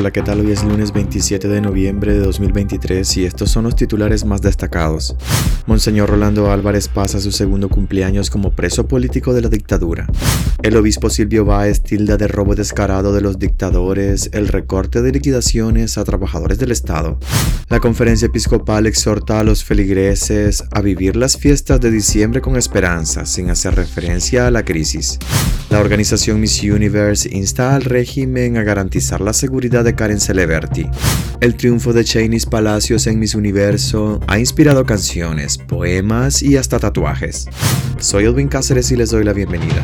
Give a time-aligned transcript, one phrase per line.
[0.00, 0.40] Hola, ¿qué tal?
[0.40, 5.14] Hoy es lunes 27 de noviembre de 2023 y estos son los titulares más destacados.
[5.66, 10.06] Monseñor Rolando Álvarez pasa su segundo cumpleaños como preso político de la dictadura.
[10.62, 15.98] El obispo Silvio Báez tilda de robo descarado de los dictadores el recorte de liquidaciones
[15.98, 17.18] a trabajadores del Estado.
[17.68, 23.26] La conferencia episcopal exhorta a los feligreses a vivir las fiestas de diciembre con esperanza,
[23.26, 25.18] sin hacer referencia a la crisis.
[25.80, 30.86] La organización Miss Universe insta al régimen a garantizar la seguridad de Karen Celeberti.
[31.40, 37.46] El triunfo de Cheney's Palacios en Miss Universo ha inspirado canciones, poemas y hasta tatuajes.
[37.98, 39.82] Soy Edwin Cáceres y les doy la bienvenida.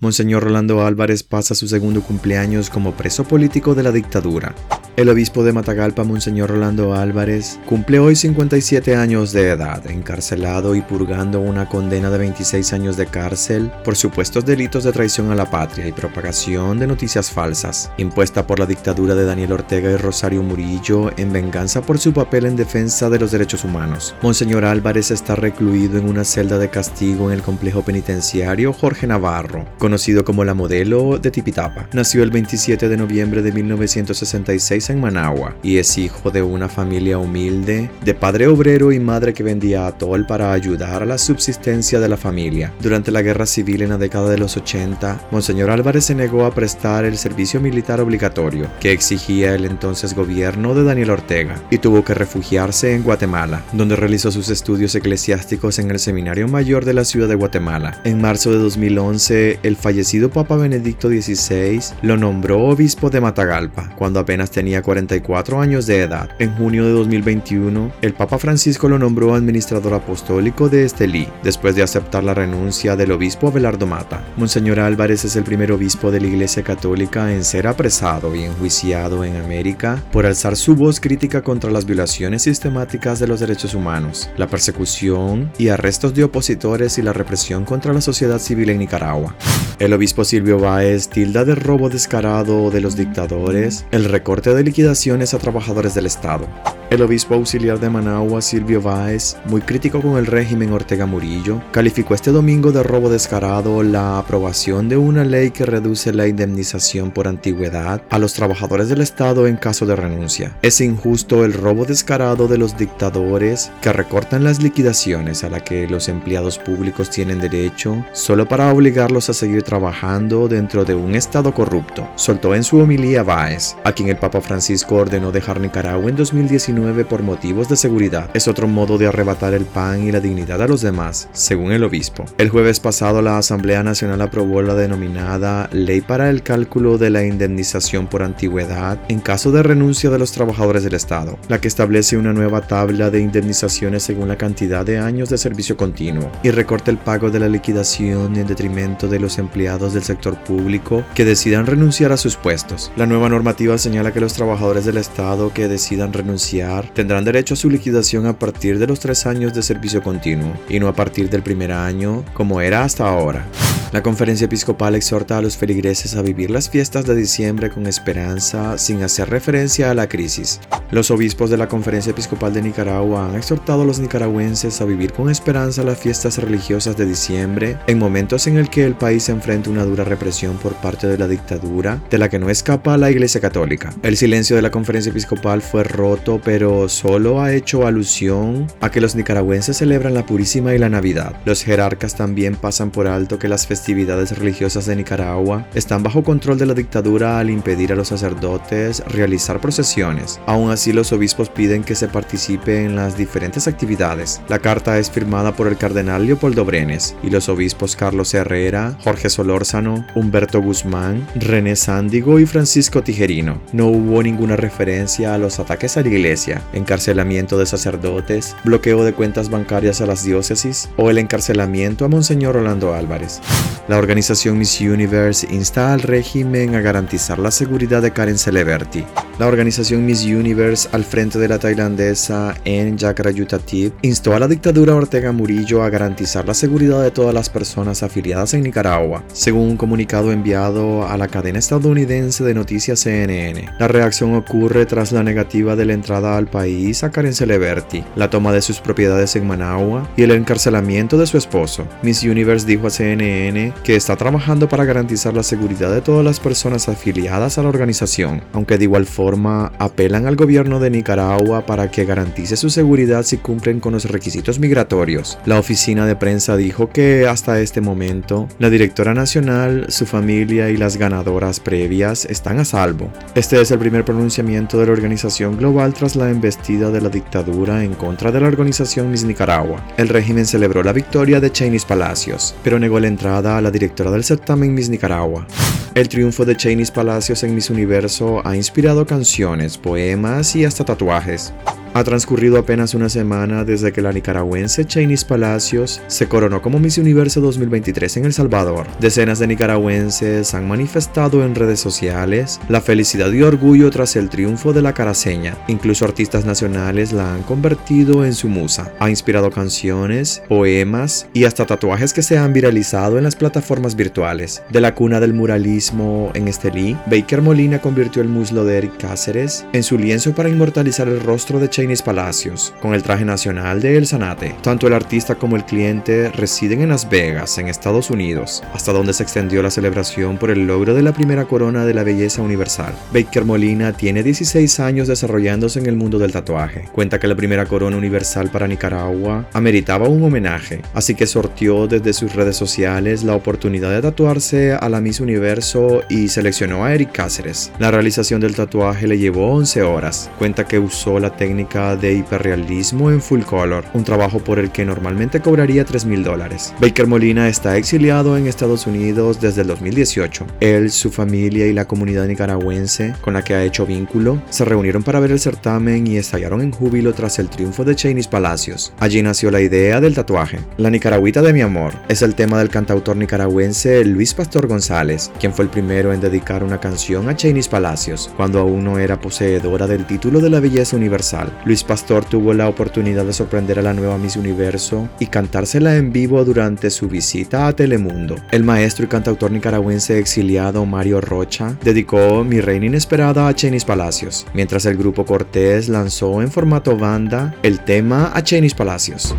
[0.00, 4.54] Monseñor Rolando Álvarez pasa su segundo cumpleaños como preso político de la dictadura.
[5.00, 10.82] El obispo de Matagalpa, Monseñor Rolando Álvarez, cumple hoy 57 años de edad, encarcelado y
[10.82, 15.50] purgando una condena de 26 años de cárcel por supuestos delitos de traición a la
[15.50, 20.42] patria y propagación de noticias falsas, impuesta por la dictadura de Daniel Ortega y Rosario
[20.42, 24.14] Murillo en venganza por su papel en defensa de los derechos humanos.
[24.20, 29.64] Monseñor Álvarez está recluido en una celda de castigo en el complejo penitenciario Jorge Navarro,
[29.78, 31.88] conocido como la modelo de Tipitapa.
[31.94, 37.18] Nació el 27 de noviembre de 1966 en Managua y es hijo de una familia
[37.18, 42.08] humilde, de padre obrero y madre que vendía atol para ayudar a la subsistencia de
[42.08, 42.72] la familia.
[42.80, 46.54] Durante la guerra civil en la década de los 80, Monseñor Álvarez se negó a
[46.54, 52.04] prestar el servicio militar obligatorio que exigía el entonces gobierno de Daniel Ortega y tuvo
[52.04, 57.04] que refugiarse en Guatemala, donde realizó sus estudios eclesiásticos en el Seminario Mayor de la
[57.04, 58.00] ciudad de Guatemala.
[58.04, 64.20] En marzo de 2011, el fallecido Papa Benedicto XVI lo nombró obispo de Matagalpa, cuando
[64.20, 66.30] apenas tenía 44 años de edad.
[66.38, 71.82] En junio de 2021, el Papa Francisco lo nombró administrador apostólico de Estelí, después de
[71.82, 74.24] aceptar la renuncia del obispo Abelardo Mata.
[74.36, 79.24] Monseñor Álvarez es el primer obispo de la Iglesia Católica en ser apresado y enjuiciado
[79.24, 84.30] en América por alzar su voz crítica contra las violaciones sistemáticas de los derechos humanos,
[84.36, 89.34] la persecución y arrestos de opositores y la represión contra la sociedad civil en Nicaragua.
[89.78, 95.34] El obispo Silvio Báez tilda de robo descarado de los dictadores el recorte de liquidaciones
[95.34, 96.46] a trabajadores del Estado.
[96.90, 102.14] El obispo auxiliar de Managua, Silvio Báez, muy crítico con el régimen Ortega Murillo, calificó
[102.14, 107.28] este domingo de robo descarado la aprobación de una ley que reduce la indemnización por
[107.28, 110.58] antigüedad a los trabajadores del Estado en caso de renuncia.
[110.62, 115.86] Es injusto el robo descarado de los dictadores que recortan las liquidaciones a la que
[115.86, 121.54] los empleados públicos tienen derecho solo para obligarlos a seguir trabajando dentro de un Estado
[121.54, 126.16] corrupto, soltó en su homilía Báez, a quien el Papa Francisco ordenó dejar Nicaragua en
[126.16, 128.30] 2019 por motivos de seguridad.
[128.32, 131.84] Es otro modo de arrebatar el pan y la dignidad a los demás, según el
[131.84, 132.24] obispo.
[132.38, 137.24] El jueves pasado la Asamblea Nacional aprobó la denominada Ley para el cálculo de la
[137.24, 142.16] indemnización por antigüedad en caso de renuncia de los trabajadores del Estado, la que establece
[142.16, 146.90] una nueva tabla de indemnizaciones según la cantidad de años de servicio continuo y recorta
[146.90, 151.66] el pago de la liquidación en detrimento de los empleados del sector público que decidan
[151.66, 152.90] renunciar a sus puestos.
[152.96, 157.56] La nueva normativa señala que los trabajadores del Estado que decidan renunciar tendrán derecho a
[157.56, 161.28] su liquidación a partir de los tres años de servicio continuo y no a partir
[161.28, 163.44] del primer año como era hasta ahora.
[163.92, 168.78] La conferencia episcopal exhorta a los feligreses a vivir las fiestas de diciembre con esperanza
[168.78, 170.60] sin hacer referencia a la crisis.
[170.92, 175.12] Los obispos de la conferencia episcopal de Nicaragua han exhortado a los nicaragüenses a vivir
[175.12, 179.70] con esperanza las fiestas religiosas de diciembre en momentos en el que el país enfrenta
[179.70, 183.40] una dura represión por parte de la dictadura de la que no escapa la Iglesia
[183.40, 183.92] Católica.
[184.04, 189.00] El silencio de la conferencia episcopal fue roto pero solo ha hecho alusión a que
[189.00, 191.34] los nicaragüenses celebran la Purísima y la Navidad.
[191.44, 196.58] Los jerarcas también pasan por alto que las festividades religiosas de Nicaragua están bajo control
[196.58, 200.40] de la dictadura al impedir a los sacerdotes realizar procesiones.
[200.46, 204.40] Aún así, los obispos piden que se participe en las diferentes actividades.
[204.48, 209.30] La carta es firmada por el cardenal Leopoldo Brenes y los obispos Carlos Herrera, Jorge
[209.30, 213.60] Solórzano, Humberto Guzmán, René Sándigo y Francisco Tijerino.
[213.72, 219.12] No hubo ninguna referencia a los ataques a la iglesia, encarcelamiento de sacerdotes, bloqueo de
[219.12, 223.40] cuentas bancarias a las diócesis o el encarcelamiento a Monseñor Rolando Álvarez.
[223.88, 229.04] La organización Miss Universe insta al régimen a garantizar la seguridad de Karen Celeberti.
[229.38, 234.94] La organización Miss Universe, al frente de la tailandesa en Yakarayutatip, instó a la dictadura
[234.94, 239.76] Ortega Murillo a garantizar la seguridad de todas las personas afiliadas en Nicaragua, según un
[239.76, 243.70] comunicado enviado a la cadena estadounidense de noticias CNN.
[243.78, 248.28] La reacción ocurre tras la negativa de la entrada al país a Karen Celeberti, la
[248.28, 251.86] toma de sus propiedades en Managua y el encarcelamiento de su esposo.
[252.02, 256.40] Miss Universe dijo a CNN que está trabajando para garantizar la seguridad de todas las
[256.40, 261.90] personas afiliadas a la organización, aunque de igual forma apelan al gobierno de Nicaragua para
[261.90, 265.38] que garantice su seguridad si cumplen con los requisitos migratorios.
[265.44, 270.76] La oficina de prensa dijo que hasta este momento la directora nacional, su familia y
[270.76, 273.10] las ganadoras previas están a salvo.
[273.34, 277.82] Este es el primer pronunciamiento de la organización global tras la embestida de la dictadura
[277.82, 279.82] en contra de la organización Miss Nicaragua.
[279.96, 284.10] El régimen celebró la victoria de Cheney Palacios, pero negó la entrada a la directora
[284.10, 285.46] del certamen Miss Nicaragua.
[285.94, 291.54] El triunfo de Cheney Palacios en Miss Universo ha inspirado canciones, poemas y hasta tatuajes.
[291.92, 296.98] Ha transcurrido apenas una semana desde que la nicaragüense Chainis Palacios se coronó como Miss
[296.98, 298.86] Universo 2023 en El Salvador.
[299.00, 304.72] Decenas de nicaragüenses han manifestado en redes sociales la felicidad y orgullo tras el triunfo
[304.72, 305.56] de la caraseña.
[305.66, 308.92] Incluso artistas nacionales la han convertido en su musa.
[309.00, 314.62] Ha inspirado canciones, poemas y hasta tatuajes que se han viralizado en las plataformas virtuales.
[314.70, 319.66] De la cuna del muralismo en Estelí, Baker Molina convirtió el muslo de Eric Cáceres
[319.72, 321.68] en su lienzo para inmortalizar el rostro de
[322.04, 324.54] Palacios, con el traje nacional de El Sanate.
[324.62, 329.14] Tanto el artista como el cliente residen en Las Vegas, en Estados Unidos, hasta donde
[329.14, 332.92] se extendió la celebración por el logro de la primera corona de la belleza universal.
[333.14, 336.84] Baker Molina tiene 16 años desarrollándose en el mundo del tatuaje.
[336.92, 342.12] Cuenta que la primera corona universal para Nicaragua ameritaba un homenaje, así que sortió desde
[342.12, 347.12] sus redes sociales la oportunidad de tatuarse a la Miss Universo y seleccionó a Eric
[347.12, 347.72] Cáceres.
[347.78, 350.30] La realización del tatuaje le llevó 11 horas.
[350.38, 354.84] Cuenta que usó la técnica de hiperrealismo en full color, un trabajo por el que
[354.84, 356.74] normalmente cobraría 3 mil dólares.
[356.80, 360.46] Baker Molina está exiliado en Estados Unidos desde el 2018.
[360.58, 365.04] Él, su familia y la comunidad nicaragüense con la que ha hecho vínculo se reunieron
[365.04, 368.92] para ver el certamen y estallaron en júbilo tras el triunfo de Cheney Palacios.
[368.98, 370.58] Allí nació la idea del tatuaje.
[370.76, 375.54] La Nicaragüita de mi amor es el tema del cantautor nicaragüense Luis Pastor González, quien
[375.54, 379.86] fue el primero en dedicar una canción a Cheney Palacios, cuando aún no era poseedora
[379.86, 381.59] del título de la belleza universal.
[381.64, 386.12] Luis Pastor tuvo la oportunidad de sorprender a la nueva Miss Universo y cantársela en
[386.12, 388.36] vivo durante su visita a Telemundo.
[388.50, 394.46] El maestro y cantautor nicaragüense exiliado Mario Rocha dedicó Mi Reina Inesperada a Chenis Palacios,
[394.54, 399.34] mientras el grupo Cortés lanzó en formato banda el tema a Chenis Palacios.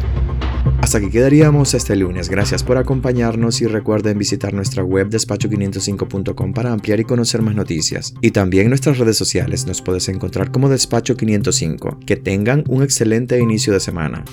[0.92, 2.28] Hasta aquí quedaríamos este lunes.
[2.28, 8.14] Gracias por acompañarnos y recuerden visitar nuestra web despacho505.com para ampliar y conocer más noticias.
[8.20, 12.04] Y también nuestras redes sociales nos puedes encontrar como Despacho505.
[12.04, 14.26] Que tengan un excelente inicio de semana.